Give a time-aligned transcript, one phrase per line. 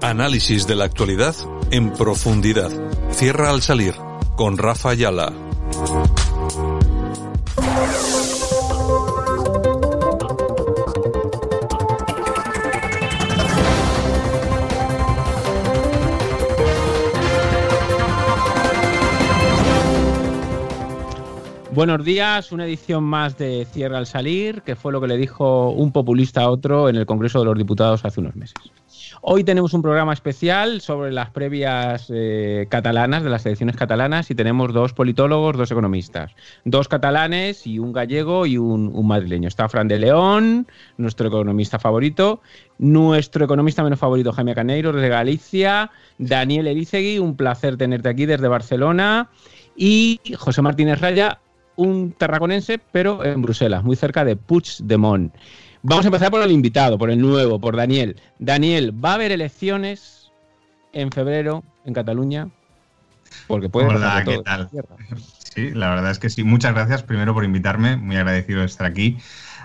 [0.00, 1.34] Análisis de la actualidad
[1.70, 2.70] en profundidad.
[3.10, 3.94] Cierra al salir
[4.36, 5.32] con Rafa Ayala.
[21.74, 25.70] Buenos días, una edición más de Cierra al Salir, que fue lo que le dijo
[25.70, 28.54] un populista a otro en el Congreso de los Diputados hace unos meses.
[29.22, 34.36] Hoy tenemos un programa especial sobre las previas eh, catalanas, de las elecciones catalanas, y
[34.36, 36.30] tenemos dos politólogos, dos economistas,
[36.64, 39.48] dos catalanes y un gallego y un, madrileño.
[39.48, 42.40] Está Fran de León, nuestro economista favorito,
[42.78, 48.46] nuestro economista menos favorito, Jaime Caneiro, desde Galicia, Daniel Erizegui, un placer tenerte aquí desde
[48.46, 49.28] Barcelona,
[49.76, 51.40] y José Martínez Raya,
[51.76, 55.34] un tarraconense, pero en Bruselas, muy cerca de Puigdemont.
[55.82, 58.20] Vamos a empezar por el invitado, por el nuevo, por Daniel.
[58.38, 60.32] Daniel, ¿va a haber elecciones
[60.92, 62.48] en febrero en Cataluña?
[63.46, 64.70] Porque puede Hola, ¿qué tal?
[65.54, 66.42] Sí, la verdad es que sí.
[66.42, 69.18] Muchas gracias primero por invitarme, muy agradecido de estar aquí.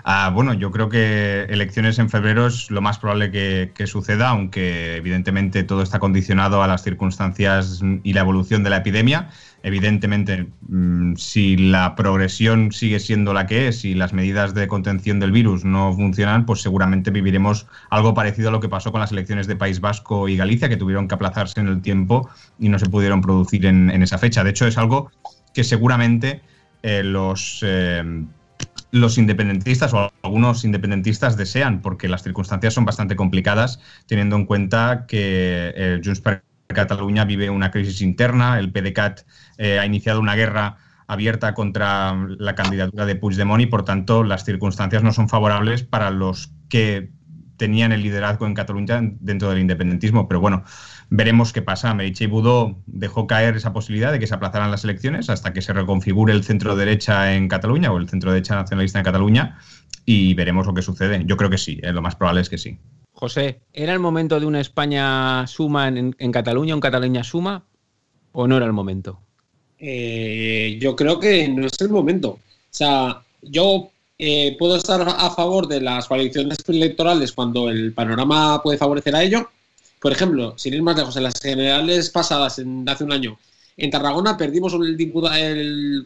[0.04, 4.96] Ah, bueno, yo creo que elecciones en febrero es lo más probable que, suceda, aunque
[4.96, 9.30] evidentemente todo está condicionado a las circunstancias y la evolución de la epidemia.
[9.62, 15.20] Evidentemente, mm, si la progresión sigue siendo la que es y las medidas de contención
[15.20, 19.12] del virus no funcionan, pues seguramente viviremos algo parecido a lo que pasó con las
[19.12, 22.78] elecciones de País Vasco y Galicia, que tuvieron que aplazarse en el tiempo y no
[22.78, 24.44] se pudieron producir en, esa fecha.
[24.44, 25.10] De hecho, es algo
[25.52, 26.40] que seguramente
[26.82, 27.60] eh, los...
[27.62, 28.24] Eh,
[28.92, 35.04] los independentistas o algunos independentistas desean, porque las circunstancias son bastante complicadas, teniendo en cuenta
[35.06, 39.22] que eh, Junts per Cataluña vive una crisis interna, el PDCAT
[39.58, 44.44] eh, ha iniciado una guerra abierta contra la candidatura de Puigdemont y, por tanto, las
[44.44, 47.10] circunstancias no son favorables para los que
[47.56, 50.28] tenían el liderazgo en Cataluña dentro del independentismo.
[50.28, 50.64] Pero bueno,
[51.10, 51.92] veremos qué pasa.
[51.92, 55.72] Meritxell Budó dejó caer esa posibilidad de que se aplazaran las elecciones hasta que se
[55.72, 59.58] reconfigure el centro derecha en Cataluña o el centro derecha nacionalista en Cataluña
[60.06, 61.24] y veremos lo que sucede.
[61.26, 62.78] Yo creo que sí, eh, lo más probable es que sí.
[63.12, 67.64] José, ¿era el momento de una España suma en, Cataluña, un Cataluña suma,
[68.32, 69.20] o no era el momento?
[69.78, 72.30] Eh, yo creo que no es el momento.
[72.30, 72.38] O
[72.70, 78.78] sea, yo eh, puedo estar a favor de las coaliciones electorales cuando el panorama puede
[78.78, 79.50] favorecer a ello.
[80.00, 83.38] Por ejemplo, sin ir más lejos, en las generales pasadas, en, hace un año,
[83.76, 85.34] en Tarragona perdimos el diputado,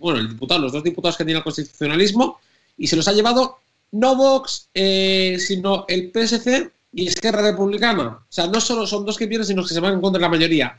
[0.00, 2.38] bueno, el diputado, los dos diputados que tienen el constitucionalismo
[2.76, 3.58] y se los ha llevado
[3.92, 8.18] no Vox, eh, sino el PSC y Esquerra Republicana.
[8.22, 10.22] O sea, no solo son dos que pierden, sino que se van en contra de
[10.22, 10.78] la mayoría.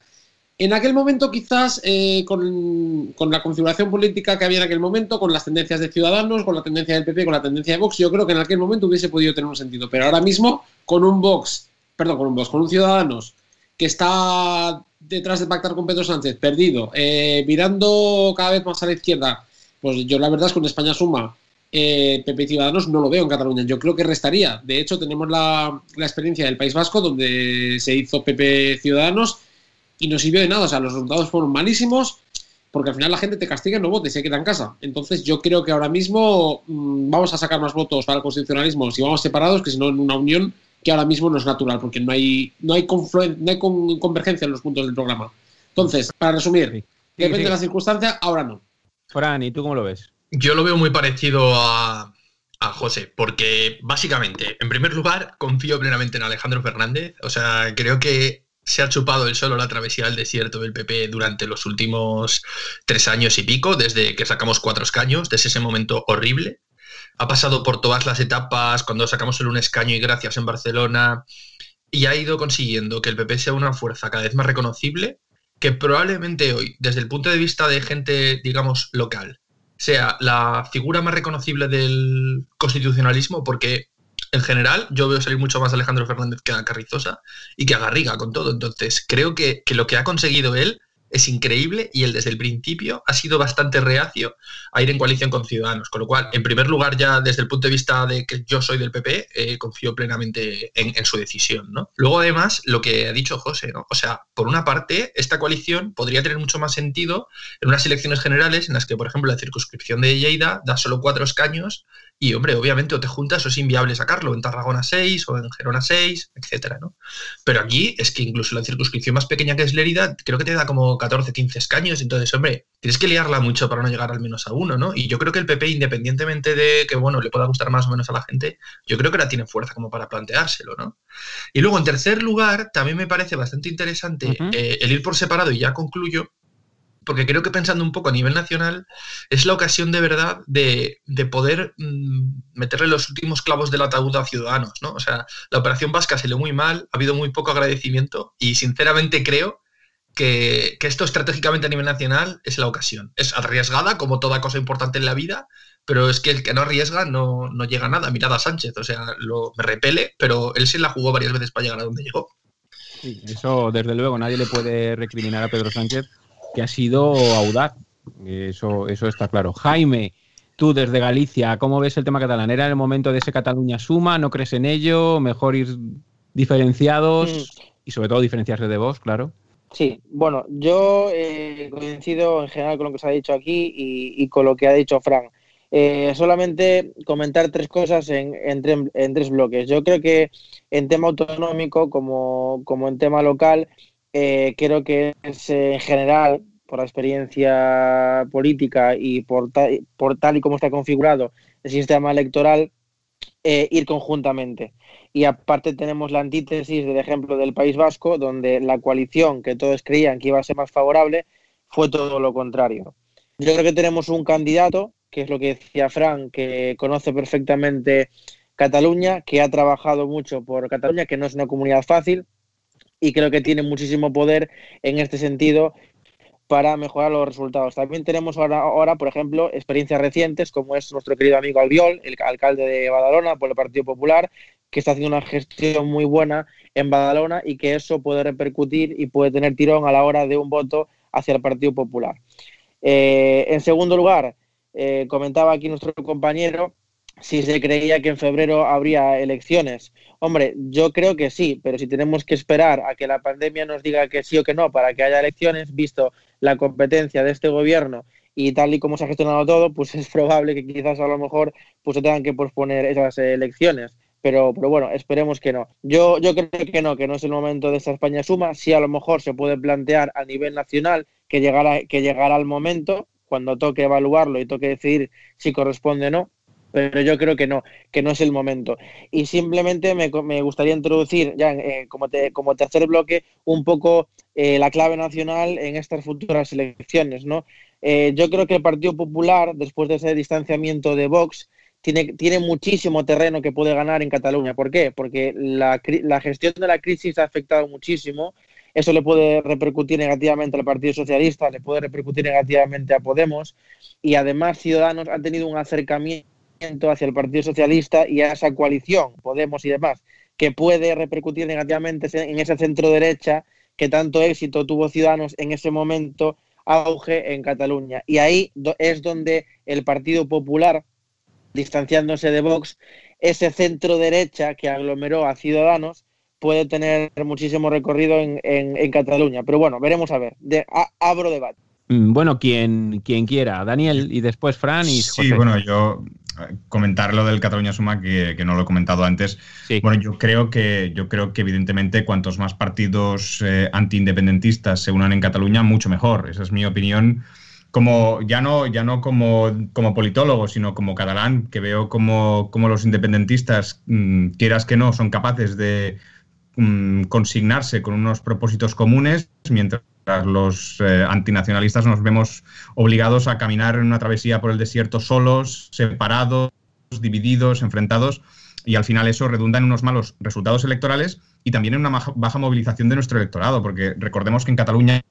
[0.58, 5.32] En aquel momento, quizás, eh, con, la configuración política que había en aquel momento, con
[5.32, 8.10] las tendencias de Ciudadanos, con la tendencia del PP, con la tendencia de Vox, yo
[8.12, 9.90] creo que en aquel momento hubiese podido tener un sentido.
[9.90, 13.36] Pero ahora mismo, con un Vox, perdón, con un Vox, con un Ciudadanos
[13.78, 18.86] que está detrás de pactar con Pedro Sánchez, perdido, eh, mirando cada vez más a
[18.86, 19.46] la izquierda,
[19.82, 21.36] pues yo la verdad es que en España suma
[21.72, 23.64] eh, PP Ciudadanos no lo veo en Cataluña.
[23.64, 24.62] Yo creo que restaría.
[24.64, 29.40] De hecho, tenemos la, experiencia del País Vasco, donde se hizo PP Ciudadanos
[30.00, 30.66] y no sirvió de nada.
[30.66, 32.20] O sea, los resultados fueron malísimos
[32.72, 34.76] porque al final la gente te castiga y no vote, se queda en casa.
[34.82, 38.92] Entonces, yo creo que ahora mismo mm, vamos a sacar más votos para el constitucionalismo
[38.92, 40.54] si vamos separados que si no en una unión
[40.86, 44.52] que ahora mismo no es natural, porque no hay, no hay, no hay convergencia en
[44.52, 45.32] los puntos del programa.
[45.70, 46.86] Entonces, para resumir,
[47.18, 48.62] depende de la circunstancia, ahora no.
[49.08, 50.12] Fran, ¿y tú cómo lo ves?
[50.30, 52.14] Yo lo veo muy parecido a,
[52.74, 57.14] José, porque básicamente, en primer lugar, confío plenamente en Alejandro Fernández.
[57.22, 61.10] O sea, creo que se ha chupado el solo la travesía del desierto del PP
[61.10, 62.42] durante los últimos
[62.88, 66.62] tres años y pico, desde que sacamos cuatro escaños, desde ese momento horrible.
[67.18, 71.24] Ha pasado por todas las etapas, cuando sacamos el un escaño y gracias en Barcelona,
[71.92, 75.20] y ha ido consiguiendo que el PP sea una fuerza cada vez más reconocible,
[75.60, 79.40] que probablemente hoy, desde el punto de vista de gente, digamos, local,
[79.78, 83.90] sea la figura más reconocible del constitucionalismo, porque
[84.32, 87.20] en general yo veo salir mucho más a Alejandro Fernández que a Carrizosa
[87.56, 88.52] y que a Garriga con todo.
[88.52, 90.80] Entonces creo que, que lo que ha conseguido él
[91.10, 94.36] es increíble y él desde el principio ha sido bastante reacio
[94.72, 95.90] a ir en coalición con Ciudadanos.
[95.90, 98.62] Con lo cual, en primer lugar, ya desde el punto de vista de que yo
[98.62, 101.72] soy del PP, eh, confío plenamente en, su decisión.
[101.72, 101.92] ¿no?
[101.96, 103.86] Luego, además, lo que ha dicho José, ¿no?
[103.90, 107.28] o sea, por una parte, esta coalición podría tener mucho más sentido
[107.62, 111.02] en unas elecciones generales en las que, por ejemplo, la circunscripción de Lleida da solo
[111.02, 111.86] cuatro escaños
[112.18, 115.52] y, hombre, obviamente o te juntas o es inviable sacarlo en Tarragona 6 o en
[115.52, 116.96] Gerona 6, etcétera, ¿no?
[117.44, 120.54] Pero aquí es que incluso la circunscripción más pequeña que es Lérida, creo que te
[120.54, 124.12] da como como 14, 15 escaños, entonces, hombre, tienes que liarla mucho para no llegar
[124.12, 124.94] al menos a uno, ¿no?
[124.96, 127.92] Y yo creo que el PP, independientemente de que, bueno, le pueda gustar más o
[127.92, 130.98] menos a la gente, yo creo que ahora tiene fuerza como para planteárselo, ¿no?
[131.54, 135.52] Y luego, en tercer lugar, también me parece bastante interesante eh, el ir por separado,
[135.52, 136.32] y ya concluyo,
[137.06, 138.88] porque creo que pensando un poco a nivel nacional,
[139.30, 141.02] es la ocasión de verdad de,
[141.32, 144.94] poder mm, meterle los últimos clavos del ataúd a Ciudadanos, ¿no?
[144.94, 148.56] O sea, la operación vasca se le muy mal, ha habido muy poco agradecimiento y
[148.56, 149.62] sinceramente creo
[150.16, 153.12] que, esto estratégicamente a nivel nacional es la ocasión.
[153.16, 155.48] Es arriesgada, como toda cosa importante en la vida,
[155.86, 158.10] pero es que el que no arriesga no, llega a nada.
[158.10, 161.52] Mirad a Sánchez, o sea, lo, me repele, pero él se la jugó varias veces
[161.52, 162.30] para llegar a donde llegó.
[163.02, 166.06] Sí, eso desde luego nadie le puede recriminar a Pedro Sánchez
[166.56, 167.74] que ha sido audaz.
[168.26, 169.54] Eso, eso está claro.
[169.54, 170.14] Jaime,
[170.56, 172.50] tú desde Galicia, ¿cómo ves el tema catalán?
[172.50, 174.18] ¿Era el momento de ese Cataluña suma?
[174.18, 175.20] ¿No crees en ello?
[175.20, 175.78] ¿Mejor ir
[176.34, 177.30] diferenciados?
[177.32, 177.62] Mm.
[177.86, 179.34] Y sobre todo diferenciarse de vos, claro.
[179.72, 184.28] Sí, bueno, yo eh, coincido en general con lo que se ha dicho aquí y,
[184.30, 185.30] con lo que ha dicho Fran.
[185.72, 189.68] Eh, solamente comentar tres cosas en, en, tres bloques.
[189.68, 190.32] Yo creo que
[190.72, 193.68] en tema autonómico como, como en tema local,
[194.14, 199.52] eh, creo que es en general, por la experiencia política y por,
[199.98, 201.34] por tal y como está configurado
[201.64, 202.72] el sistema electoral,
[203.44, 204.74] eh, ir conjuntamente.
[205.14, 209.84] Y aparte tenemos la antítesis del ejemplo del País Vasco, donde la coalición que todos
[209.84, 211.26] creían que iba a ser más favorable
[211.70, 212.96] fue todo lo contrario.
[213.38, 218.10] Yo creo que tenemos un candidato, que es lo que decía Fran, que conoce perfectamente
[218.56, 222.26] Cataluña, que ha trabajado mucho por Cataluña, que no es una comunidad fácil,
[223.00, 224.50] y creo que tiene muchísimo poder
[224.82, 225.74] en este sentido
[226.48, 227.76] para mejorar los resultados.
[227.76, 232.16] También tenemos ahora, ahora, por ejemplo, experiencias recientes, como es nuestro querido amigo Albiol, el
[232.24, 234.30] alcalde de Badalona por el Partido Popular,
[234.70, 239.08] que está haciendo una gestión muy buena en Badalona y que eso puede repercutir y
[239.08, 242.16] puede tener tirón a la hora de un voto hacia el Partido Popular.
[242.82, 244.36] Eh, en segundo lugar,
[244.74, 246.74] eh, comentaba aquí nuestro compañero
[247.22, 249.94] si se creía que en febrero habría elecciones.
[250.20, 253.84] Hombre, yo creo que sí, pero si tenemos que esperar a que la pandemia nos
[253.84, 257.50] diga que sí o que no para que haya elecciones, visto la competencia de este
[257.50, 261.08] gobierno y tal y como se ha gestionado todo, pues es probable que quizás a
[261.08, 261.54] lo mejor
[261.84, 263.98] pues se tengan que posponer esas elecciones.
[264.22, 265.68] Pero, pero bueno, esperemos que no.
[265.84, 268.56] Yo, yo creo que no, que no es el momento de esta España suma.
[268.56, 272.46] Sí, a lo mejor se puede plantear a nivel nacional que llegara, que llegara el
[272.46, 276.32] momento, cuando toque evaluarlo y toque decidir si corresponde o no,
[276.76, 278.78] pero yo creo que no, que no es el momento.
[279.10, 280.10] Y simplemente me,
[280.42, 285.78] gustaría introducir ya eh, como, como tercer bloque un poco eh, la clave nacional en
[285.78, 287.24] estas futuras elecciones.
[287.24, 287.46] ¿no?
[287.82, 291.50] Eh, yo creo que el Partido Popular, después de ese distanciamiento de Vox,
[291.80, 294.54] tiene, tiene muchísimo terreno que puede ganar en Cataluña.
[294.54, 294.92] ¿Por qué?
[294.92, 298.34] Porque la, la gestión de la crisis ha afectado muchísimo.
[298.74, 303.56] Eso le puede repercutir negativamente al Partido Socialista, le puede repercutir negativamente a Podemos
[304.02, 309.14] y además Ciudadanos han tenido un acercamiento hacia el Partido Socialista y a esa coalición,
[309.22, 310.04] Podemos y demás,
[310.38, 313.46] que puede repercutir negativamente en ese centro derecha
[313.78, 318.04] que tanto éxito tuvo Ciudadanos en ese momento auge en Cataluña.
[318.08, 320.84] Y ahí es donde el Partido Popular,
[321.54, 322.78] distanciándose de Vox,
[323.20, 326.06] ese centro derecha que aglomeró a Ciudadanos,
[326.40, 329.44] puede tener muchísimo recorrido en, Cataluña.
[329.44, 330.36] Pero bueno, veremos a ver.
[330.40, 330.66] De,
[331.00, 331.60] abro debate.
[331.88, 333.64] Mm, bueno, quien, quien quiera.
[333.64, 335.24] Daniel y después Fran y José.
[335.24, 336.04] Sí, bueno, yo
[336.70, 339.38] comentar lo del Cataluña Suma, que, no lo he comentado antes.
[339.82, 345.14] Bueno, yo creo que yo creo que evidentemente cuantos más partidos eh, antiindependentistas se unan
[345.14, 346.30] en Cataluña, mucho mejor.
[346.30, 347.24] Esa es mi opinión.
[347.72, 352.70] Como, ya no, ya no como, como politólogo, sino como catalán, que veo como, como
[352.70, 355.98] los independentistas, mm, quieras que no, son capaces de
[356.56, 359.82] mm, consignarse con unos propósitos comunes, mientras
[360.26, 362.44] los eh, antinacionalistas nos vemos
[362.76, 366.52] obligados a caminar en una travesía por el desierto solos, separados,
[367.02, 368.22] divididos, enfrentados,
[368.66, 372.40] y al final eso redunda en unos malos resultados electorales y también en una baja
[372.40, 375.02] movilización de nuestro electorado, porque recordemos que en Cataluña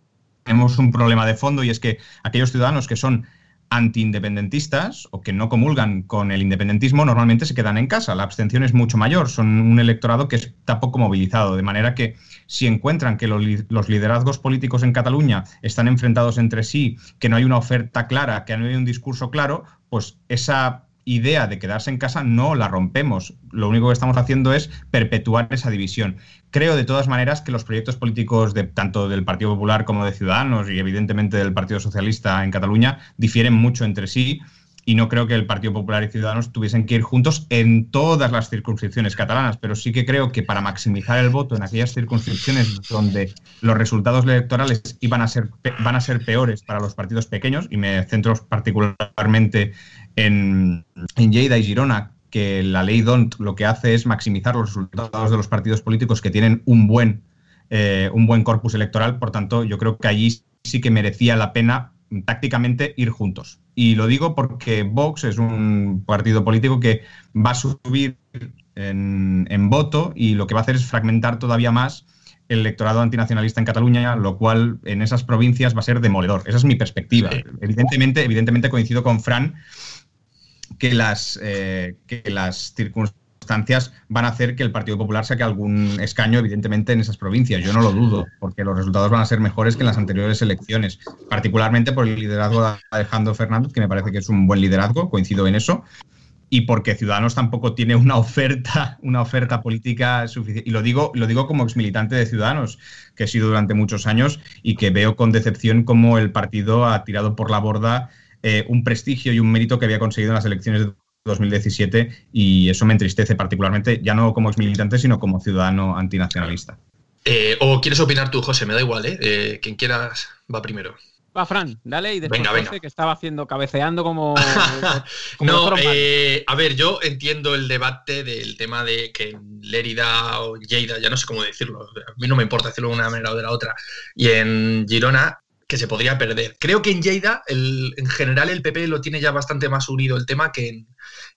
[0.45, 3.27] tenemos un problema de fondo y es que aquellos ciudadanos que son
[3.76, 8.14] antiindependentistas o que no comulgan con el independentismo normalmente se quedan en casa.
[8.14, 12.14] La abstención es mucho mayor, son un electorado que está poco movilizado, de manera que
[12.47, 17.43] si encuentran que los liderazgos políticos en Cataluña están enfrentados entre sí, que no hay
[17.45, 21.99] una oferta clara, que no hay un discurso claro, pues esa idea de quedarse en
[21.99, 23.35] casa no la rompemos.
[23.51, 26.17] Lo único que estamos haciendo es perpetuar esa división.
[26.51, 30.13] Creo de todas maneras que los proyectos políticos de tanto del Partido Popular como de
[30.13, 34.41] Ciudadanos y evidentemente del Partido Socialista en Cataluña difieren mucho entre sí
[34.87, 38.31] y no creo que el Partido Popular y Ciudadanos tuviesen que ir juntos en todas
[38.31, 42.81] las circunscripciones catalanas, pero sí que creo que para maximizar el voto en aquellas circunscripciones
[42.89, 44.83] donde los resultados electorales
[45.13, 49.73] a ser, van a ser peores para los partidos pequeños, y me centro particularmente
[50.16, 50.85] en,
[51.16, 55.30] en Lleida y Girona, que la ley DONT lo que hace es maximizar los resultados
[55.30, 57.23] de los partidos políticos que tienen un buen,
[57.71, 61.52] eh, un buen corpus electoral, por tanto, yo creo que allí sí que merecía la
[61.52, 61.92] pena
[62.25, 63.61] tácticamente ir juntos.
[63.76, 67.02] Y lo digo porque Vox es un partido político que
[67.37, 68.16] va a subir
[68.75, 72.04] en, voto y lo que va a hacer es fragmentar todavía más
[72.49, 76.42] el electorado antinacionalista en Cataluña, lo cual en esas provincias va a ser demoledor.
[76.47, 77.30] Esa es mi perspectiva.
[77.61, 79.54] Evidentemente, evidentemente coincido con Fran
[80.78, 85.99] que las, eh, que las circunstancias van a hacer que el Partido Popular saque algún
[86.00, 87.62] escaño, evidentemente, en esas provincias.
[87.62, 90.40] Yo no lo dudo, porque los resultados van a ser mejores que en las anteriores
[90.43, 94.61] elecciones, particularmente por el liderazgo de Alejandro Fernández, que me parece que es un buen
[94.61, 95.85] liderazgo, coincido en eso,
[96.50, 100.69] y porque Ciudadanos tampoco tiene una oferta, una oferta política suficiente.
[100.69, 102.78] Y lo digo, lo digo como exmilitante de Ciudadanos,
[103.16, 107.04] que he sido durante muchos años y que veo con decepción cómo el partido ha
[107.04, 108.11] tirado por la borda
[108.47, 110.93] eh, un prestigio y un mérito que había conseguido en las elecciones de
[111.25, 116.79] 2017 y eso me entristece particularmente, ya no como exmilitante, sino como ciudadano antinacionalista.
[117.25, 118.67] Eh, ¿O quieres opinar tú, José?
[118.67, 119.19] Me da igual, ¿eh?
[119.23, 119.61] ¿eh?
[119.63, 120.95] Quien quieras va primero.
[121.35, 124.35] Va, Fran, dale y después venga, que estaba haciendo, cabeceando como.
[125.41, 130.99] no, eh, a ver, yo entiendo el debate del tema de que Lérida o Lleida,
[131.01, 133.35] ya no sé cómo decirlo, a mí no me importa decirlo de una manera o
[133.35, 133.75] de la otra,
[134.15, 135.41] y en Girona
[135.75, 136.57] que se podría perder.
[136.61, 140.25] Creo que en Lleida, en general, el PP lo tiene ya bastante más unido el
[140.25, 140.87] tema que en,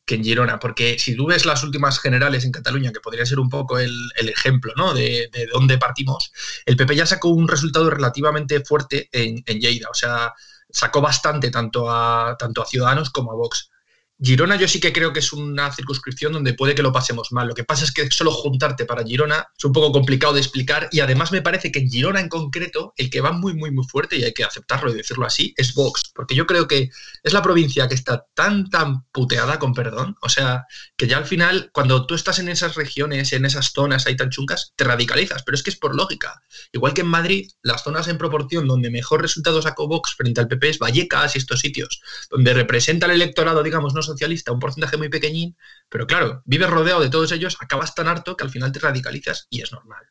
[0.05, 3.39] que en Girona, porque si tú ves las últimas generales en Cataluña, que podría ser
[3.39, 4.93] un poco el, ejemplo ¿no?
[4.93, 6.31] de, de, dónde partimos,
[6.67, 10.35] el PP ya sacó un resultado relativamente fuerte en, en Lleida, o sea,
[10.69, 13.71] sacó bastante tanto a, tanto a Ciudadanos como a Vox.
[14.19, 17.47] Girona yo sí que creo que es una circunscripción donde puede que lo pasemos mal.
[17.47, 20.89] Lo que pasa es que solo juntarte para Girona es un poco complicado de explicar
[20.91, 23.85] y además me parece que en Girona en concreto el que va muy muy muy
[23.85, 26.89] fuerte y hay que aceptarlo y decirlo así es Vox, porque yo creo que
[27.21, 31.25] es la provincia que está tan tan puteada con perdón, o sea, que ya al
[31.25, 35.43] final cuando tú estás en esas regiones, en esas zonas ahí tan chuncas, te radicalizas,
[35.43, 36.41] pero es que es por lógica.
[36.71, 40.47] Igual que en Madrid, las zonas en proporción donde mejor resultado sacó Vox frente al
[40.47, 44.97] PP es Vallecas y estos sitios, donde representa el electorado, digamos, no socialista, un porcentaje
[44.97, 45.55] muy pequeñín,
[45.89, 49.47] pero claro, vives rodeado de todos ellos, acabas tan harto que al final te radicalizas
[49.49, 50.03] y es normal.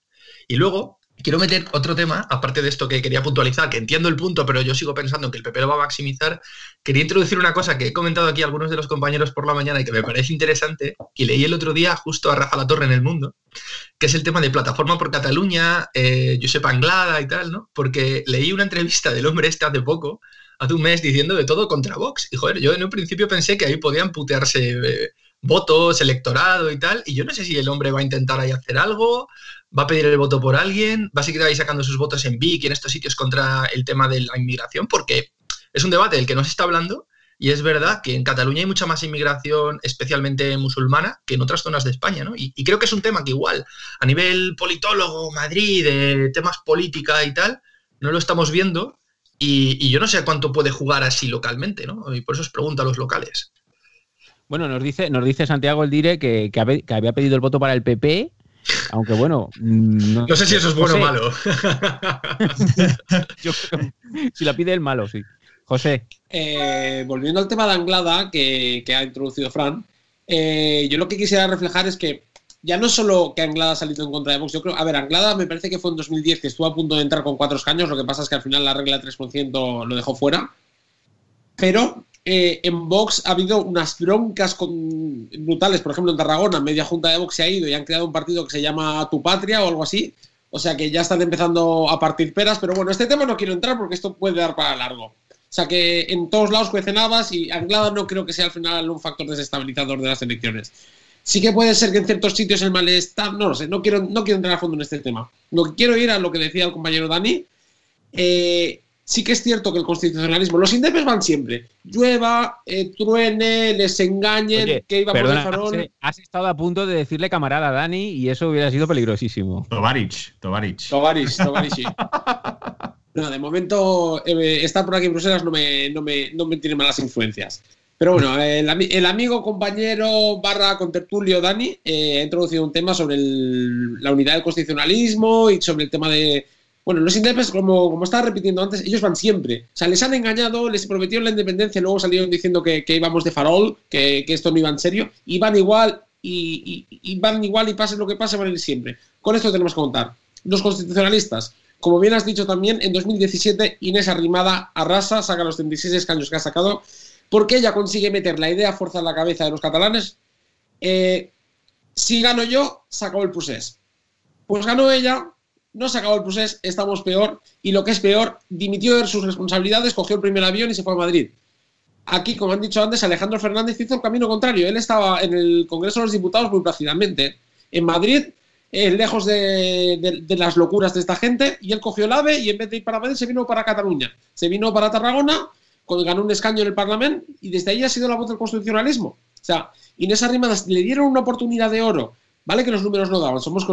[0.49, 4.17] Y luego, quiero meter otro tema, aparte de esto que quería puntualizar, que entiendo el
[4.17, 6.41] punto, pero yo sigo pensando que el PP lo va a maximizar.
[6.83, 9.55] Quería introducir una cosa que he comentado aquí a algunos de los compañeros por la
[9.55, 12.67] mañana y que me parece interesante, y leí el otro día justo a Rafa La
[12.67, 13.35] Torre en El Mundo,
[13.99, 17.71] que es el tema de Plataforma por Cataluña, eh, Josep Anglada y tal, ¿no?
[17.73, 20.21] Porque leí una entrevista del hombre este hace poco,
[20.59, 22.29] hace un mes diciendo de todo contra Vox.
[22.31, 25.11] Y joder, yo en un principio pensé que ahí podían putearse eh,
[25.43, 27.03] votos, electorado y tal.
[27.07, 29.29] Y yo no sé si el hombre va a intentar ahí hacer algo,
[29.77, 32.39] va a pedir el voto por alguien, va a seguir ahí sacando sus votos en
[32.39, 35.33] Vic y en estos sitios contra el tema de la inmigración, porque
[35.73, 37.07] es un debate del que no se está hablando.
[37.39, 41.63] Y es verdad que en Cataluña hay mucha más inmigración, especialmente musulmana, que en otras
[41.63, 42.33] zonas de España, ¿no?
[42.35, 43.67] Y, creo que es un tema que igual,
[44.01, 47.61] a nivel politólogo, Madrid, de temas política y tal,
[48.01, 48.99] no lo estamos viendo
[49.39, 52.15] y, yo no sé cuánto puede jugar así localmente, ¿no?
[52.15, 53.53] Y por eso os pregunto a los locales.
[54.49, 56.51] Bueno, nos dice, nos dice Santiago el Dire que,
[56.89, 58.31] había pedido el voto para el PP,
[58.91, 59.49] aunque bueno.
[59.61, 61.33] Mm, no, sé si eso es bueno o malo.
[64.35, 65.23] si la pide el malo, sí.
[65.65, 66.07] José.
[66.31, 69.85] Eh, volviendo al tema de Anglada que, ha introducido Fran,
[70.27, 72.26] eh, yo lo que quisiera reflejar es que
[72.67, 74.97] ya no solo que Anglada ha salido en contra de Vox, yo creo, a ver,
[74.97, 77.57] Anglada me parece que fue en 2010 que estuvo a punto de entrar con cuatro
[77.57, 80.51] escaños, lo que pasa es que al final la regla 3% lo dejó fuera.
[81.55, 87.11] Pero eh, en Vox ha habido unas broncas brutales, por ejemplo en Tarragona, media junta
[87.11, 89.63] de Vox se ha ido y han creado un partido que se llama Tu Patria
[89.63, 90.13] o algo así.
[90.51, 93.53] O sea que ya están empezando a partir peras, pero bueno, este tema no quiero
[93.53, 95.05] entrar porque esto puede dar para largo.
[95.05, 96.97] O sea que en todos lados cuecen
[97.31, 100.73] y Anglada no creo que sea al final un factor desestabilizador de las elecciones.
[101.27, 104.01] Sí que puede ser que en ciertos sitios el malestar, no lo sé, no quiero,
[104.01, 105.29] no quiero entrar a fondo en este tema.
[105.51, 107.45] Lo que quiero ir a lo que decía el compañero Dani.
[108.13, 111.67] Eh, sí que es cierto que el constitucionalismo, los indepes van siempre.
[111.83, 115.91] Llueva, eh, truene, les engañen, que iba por el farol.
[116.01, 119.67] Has, estado a punto de decirle camarada a Dani y eso hubiera sido peligrosísimo.
[119.69, 120.89] Tovarich, Tovarich.
[120.89, 121.83] Tovarich, Tovarich,
[123.15, 126.59] no, de momento, eh, estar por aquí en Bruselas no me, no me, no me
[126.59, 127.65] tiene malas influencias.
[127.99, 134.13] Pero bueno, el, amigo, compañero barra contertulio Dani eh, ha introducido un tema sobre la
[134.13, 136.47] unidad del constitucionalismo y sobre el tema de
[136.85, 139.65] Bueno, los indepes, como, como estaba repitiendo antes, ellos van siempre.
[139.73, 143.31] O sea, les han engañado, les prometieron la independencia, luego salieron diciendo que, íbamos de
[143.31, 147.97] farol, que, esto no iba en serio, y van igual, y, van igual, y pase
[147.97, 148.99] lo que pase, van a ir siempre.
[149.23, 150.13] Con esto tenemos que contar.
[150.45, 155.95] Los constitucionalistas, como bien has dicho también, en 2017 Inés Arrimada arrasa, saca los 36
[155.95, 156.83] escaños que ha sacado,
[157.29, 160.19] porque ella consigue meter la idea fuerza en la cabeza de los catalanes.
[160.81, 161.33] Eh,
[161.95, 163.79] si gano yo, sacó el pusés.
[164.47, 165.31] Pues ganó ella,
[165.77, 169.25] no se acabó el procés, estamos peor, y lo que es peor, dimitió de sus
[169.25, 171.31] responsabilidades, cogió el primer avión y se fue a Madrid.
[172.07, 174.67] Aquí, como han dicho antes, Alejandro Fernández hizo el camino contrario.
[174.69, 177.37] Él estaba en el Congreso de los Diputados muy plácidamente.
[177.71, 178.27] En Madrid,
[178.73, 182.59] eh, lejos de, las locuras de esta gente, y él cogió el AVE y en
[182.59, 184.17] vez de ir para Madrid se vino para Cataluña.
[184.33, 185.49] Se vino para Tarragona,
[186.05, 189.09] ganó un escaño en el Parlamento y desde ahí ha sido la voz del constitucionalismo.
[189.09, 192.15] O sea, Inés Arrimadas le dieron una oportunidad de oro.
[192.45, 193.65] Vale que los números no daban, somos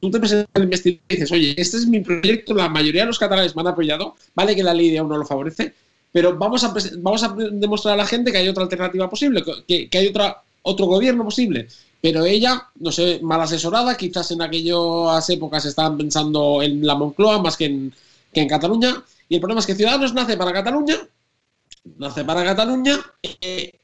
[0.00, 3.06] tú te presentas al investigador y dices, oye, este es mi proyecto, la mayoría de
[3.06, 5.72] los catalanes me han apoyado, vale que la ley de aún no lo favorece,
[6.12, 9.88] pero vamos a, vamos a demostrar a la gente que hay otra alternativa posible, que,
[9.92, 11.68] hay otra, otro gobierno posible.
[12.00, 17.40] Pero ella, no sé, mal asesorada, quizás en aquellas épocas estaban pensando en la Moncloa
[17.40, 17.94] más que en,
[18.32, 19.02] que en Cataluña.
[19.28, 20.96] Y el problema es que Ciudadanos nace para Cataluña,
[21.84, 23.80] nace para Cataluña, eh,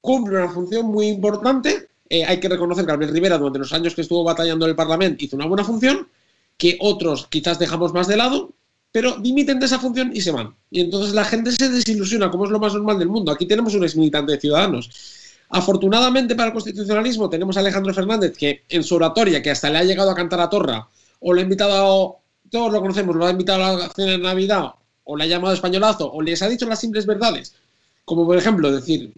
[0.00, 3.94] cumple una función muy importante eh, hay que reconocer que Albert Rivera, durante los años
[3.94, 6.08] que estuvo batallando en el Parlamento, hizo una buena función,
[6.56, 8.52] que otros quizás dejamos más de lado,
[8.90, 10.56] pero dimiten de esa función y se van.
[10.72, 13.30] Y entonces la gente se desilusiona, como es lo más normal del mundo.
[13.30, 14.90] Aquí tenemos un ex militante de Ciudadanos.
[15.50, 19.78] Afortunadamente para el constitucionalismo tenemos a Alejandro Fernández, que en su oratoria, que hasta le
[19.78, 20.88] ha llegado a cantar a Torra,
[21.20, 22.18] o le ha invitado,
[22.50, 24.72] todos lo conocemos, lo ha invitado a la cena de Navidad,
[25.10, 27.54] o le ha llamado españolazo, o les ha dicho las simples verdades,
[28.04, 29.12] como por ejemplo decir,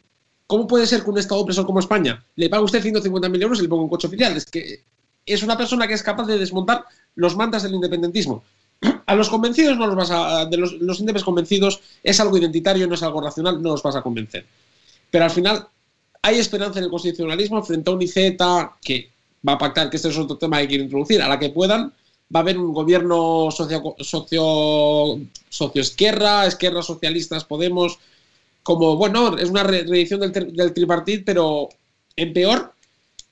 [0.53, 3.63] ¿Cómo puede ser que un Estado opresor como España le pague usted 150.000 euros y
[3.63, 4.37] le ponga un coche oficial?
[4.37, 4.83] Es que
[5.25, 6.85] es una persona que es capaz de desmontar
[7.15, 8.45] los mantas del independentismo.
[9.07, 10.45] A los convencidos no los vas a.
[10.45, 14.03] De los, los convencidos es algo identitario, no es algo racional, no los vas a
[14.03, 14.45] convencer.
[15.11, 15.67] Pero al final
[16.21, 18.15] hay esperanza en el constitucionalismo frente a un IZ
[18.83, 19.11] que
[19.49, 21.95] va a pactar, que este es otro tema que quiero introducir, a la que puedan,
[22.35, 26.51] va a haber un gobierno socio, socio, socio izquierda,
[26.83, 27.99] socialistas, Podemos,
[28.63, 31.69] como, bueno, es una reedición del, del pero
[32.17, 32.73] en peor.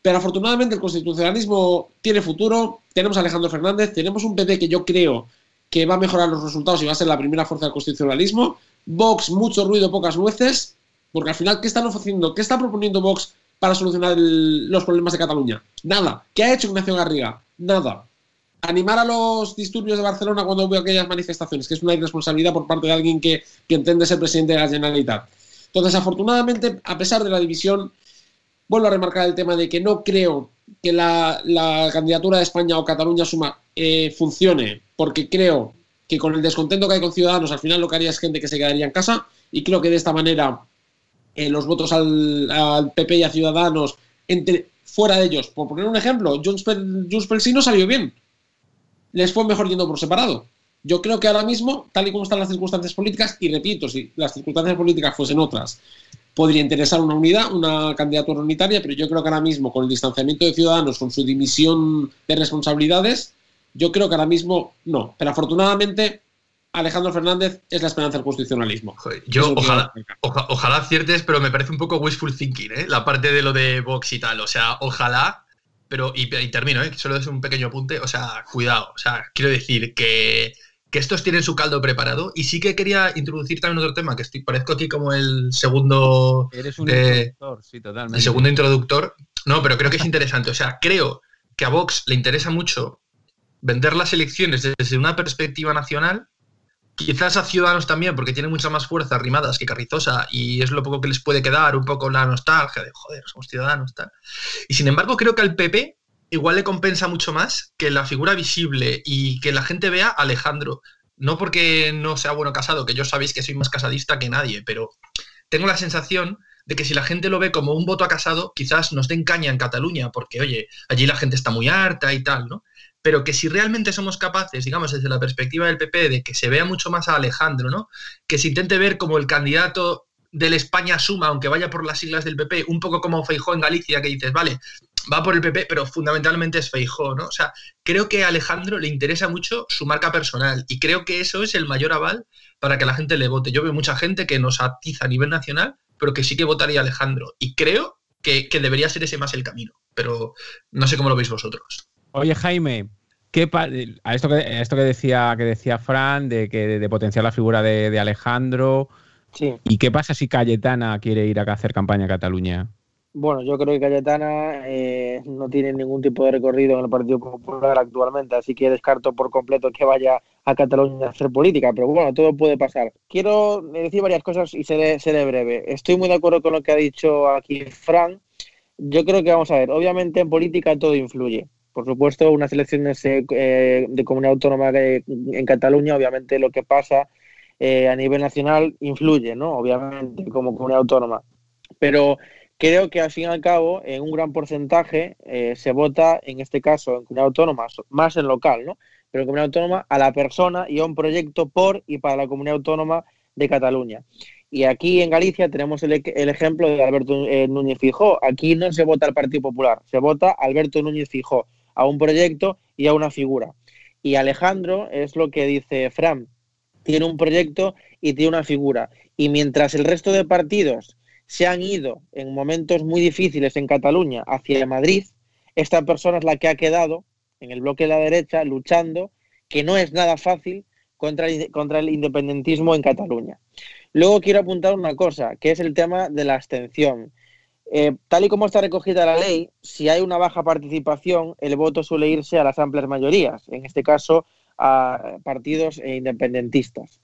[0.02, 2.80] Pero afortunadamente el constitucionalismo tiene futuro.
[2.94, 5.28] Tenemos a Alejandro Fernández, tenemos un PP que yo creo
[5.68, 8.56] que va a mejorar los resultados y va a ser la primera fuerza del constitucionalismo.
[8.86, 10.74] Vox, mucho ruido, pocas nueces,
[11.12, 12.34] porque al final, ¿qué están ofreciendo?
[12.34, 15.62] ¿Qué está proponiendo Vox para solucionar los problemas de Cataluña?
[15.82, 16.24] Nada.
[16.32, 17.42] ¿Qué ha hecho Ignacio Garriga?
[17.58, 18.06] Nada
[18.62, 22.66] animar a los disturbios de Barcelona cuando veo aquellas manifestaciones, que es una irresponsabilidad por
[22.66, 25.28] parte de alguien que, que entiende ser presidente de la Generalitat.
[25.66, 27.92] Entonces, afortunadamente, a pesar de la división,
[28.68, 30.50] vuelvo a remarcar el tema de que no creo
[30.82, 31.42] que la,
[31.92, 35.74] candidatura de España o Cataluña suma eh, funcione, porque creo
[36.08, 38.40] que con el descontento que hay con Ciudadanos, al final lo que haría es gente
[38.40, 40.60] que se quedaría en casa, y creo que de esta manera
[41.34, 43.96] eh, los votos al, PP y a Ciudadanos,
[44.28, 48.12] entre, fuera de ellos, por poner un ejemplo, Junts per, sí no salió bien,
[49.12, 50.46] les fue mejor yendo por separado.
[50.82, 54.12] Yo creo que ahora mismo, tal y como están las circunstancias políticas, y repito, si
[54.16, 55.78] las circunstancias políticas fuesen otras,
[56.34, 59.90] podría interesar una unidad, una candidatura unitaria, pero yo creo que ahora mismo, con el
[59.90, 63.34] distanciamiento de Ciudadanos, con su dimisión de responsabilidades,
[63.74, 65.14] yo creo que ahora mismo no.
[65.18, 66.22] Pero afortunadamente,
[66.72, 68.96] Alejandro Fernández es la esperanza del constitucionalismo.
[69.26, 69.92] yo ojalá,
[70.22, 72.86] ojalá aciertes, pero me parece un poco wishful thinking, ¿eh?
[72.88, 74.40] la parte de lo de Vox y tal.
[74.40, 75.44] O sea, ojalá
[75.90, 76.92] pero, y, termino, ¿eh?
[76.94, 80.52] solo es un pequeño apunte, o sea, cuidado, o sea, quiero decir que,
[80.92, 84.42] estos tienen su caldo preparado y sí que quería introducir también otro tema, que estoy,
[84.42, 86.48] parezco aquí como el segundo...
[86.52, 88.18] Eres un introductor, sí, totalmente.
[88.18, 91.22] El segundo introductor, no, pero creo que es interesante, o sea, creo
[91.56, 93.00] que a Vox le interesa mucho
[93.60, 96.28] vender las elecciones desde una perspectiva nacional
[97.06, 100.82] Quizás a Ciudadanos también, porque tiene mucha más fuerza rimadas que Carrizosa y es lo
[100.82, 104.12] poco que les puede quedar, un poco la nostalgia de, joder, somos ciudadanos, tal.
[104.68, 105.96] Y sin embargo, creo que al PP
[106.28, 110.22] igual le compensa mucho más que la figura visible y que la gente vea a
[110.22, 110.82] Alejandro.
[111.16, 114.62] No porque no sea bueno casado, que yo sabéis que soy más casadista que nadie,
[114.62, 114.90] pero
[115.48, 118.52] tengo la sensación de que si la gente lo ve como un voto a casado,
[118.54, 122.22] quizás nos den caña en Cataluña, porque oye, allí la gente está muy harta y
[122.22, 122.62] tal, ¿no?
[123.02, 126.48] Pero que si realmente somos capaces, digamos, desde la perspectiva del PP, de que se
[126.48, 127.88] vea mucho más a Alejandro, ¿no?
[128.26, 132.24] Que se intente ver como el candidato del España suma, aunque vaya por las siglas
[132.24, 134.60] del PP, un poco como Feijó en Galicia, que dices, vale,
[135.12, 137.26] va por el PP, pero fundamentalmente es Feijó, ¿no?
[137.26, 141.20] O sea, creo que a Alejandro le interesa mucho su marca personal y creo que
[141.20, 142.26] eso es el mayor aval
[142.58, 143.52] para que la gente le vote.
[143.52, 146.80] Yo veo mucha gente que nos atiza a nivel nacional, pero que sí que votaría
[146.80, 150.34] Alejandro y creo que, que debería ser ese más el camino, pero
[150.70, 151.89] no sé cómo lo veis vosotros.
[152.12, 152.88] Oye, Jaime,
[153.30, 153.48] ¿Qué
[154.02, 157.62] a esto que, esto que decía que decía Fran, de que de potenciar la figura
[157.62, 158.88] de, Alejandro.
[159.32, 159.54] Sí.
[159.62, 162.68] ¿Y qué pasa si Cayetana quiere ir a hacer campaña a Cataluña?
[163.12, 167.20] Bueno, yo creo que Cayetana eh, no tiene ningún tipo de recorrido en el Partido
[167.20, 171.86] Popular actualmente, así que descarto por completo que vaya a Cataluña a hacer política, pero
[171.86, 172.92] bueno, todo puede pasar.
[173.08, 175.72] Quiero decir varias cosas y seré, seré breve.
[175.72, 178.20] Estoy muy de acuerdo con lo que ha dicho aquí Fran.
[178.78, 181.48] Yo creo que vamos a ver, obviamente en política todo influye.
[181.72, 187.08] Por supuesto, unas elecciones eh, de comunidad autónoma en Cataluña, obviamente lo que pasa
[187.58, 189.52] eh, a nivel nacional influye, ¿no?
[189.52, 191.22] Obviamente, como comunidad autónoma.
[191.78, 192.18] Pero
[192.58, 196.40] creo que al fin y al cabo, en un gran porcentaje, eh, se vota, en
[196.40, 198.78] este caso, en comunidad autónoma, más en local, ¿no?
[199.10, 202.28] Pero en comunidad autónoma a la persona y a un proyecto por y para la
[202.28, 203.04] comunidad autónoma
[203.34, 204.04] de Cataluña.
[204.50, 208.18] Y aquí en Galicia tenemos el, ejemplo de Alberto eh, Núñez Fijó.
[208.24, 211.46] Aquí no se vota al Partido Popular, se vota Alberto Núñez Fijó,
[211.80, 213.54] a un proyecto y a una figura.
[214.02, 216.28] Y Alejandro es lo que dice Fran,
[216.82, 218.90] tiene un proyecto y tiene una figura.
[219.16, 224.22] Y mientras el resto de partidos se han ido en momentos muy difíciles en Cataluña
[224.26, 225.04] hacia Madrid,
[225.56, 227.04] esta persona es la que ha quedado
[227.40, 229.10] en el bloque de la derecha luchando,
[229.48, 230.66] que no es nada fácil
[230.98, 233.38] contra el, contra el independentismo en Cataluña.
[233.94, 237.10] Luego quiero apuntar una cosa, que es el tema de la abstención.
[237.72, 241.84] Eh, tal y como está recogida la ley, si hay una baja participación, el voto
[241.84, 244.26] suele irse a las amplias mayorías, en este caso
[244.58, 247.00] a partidos independentistas.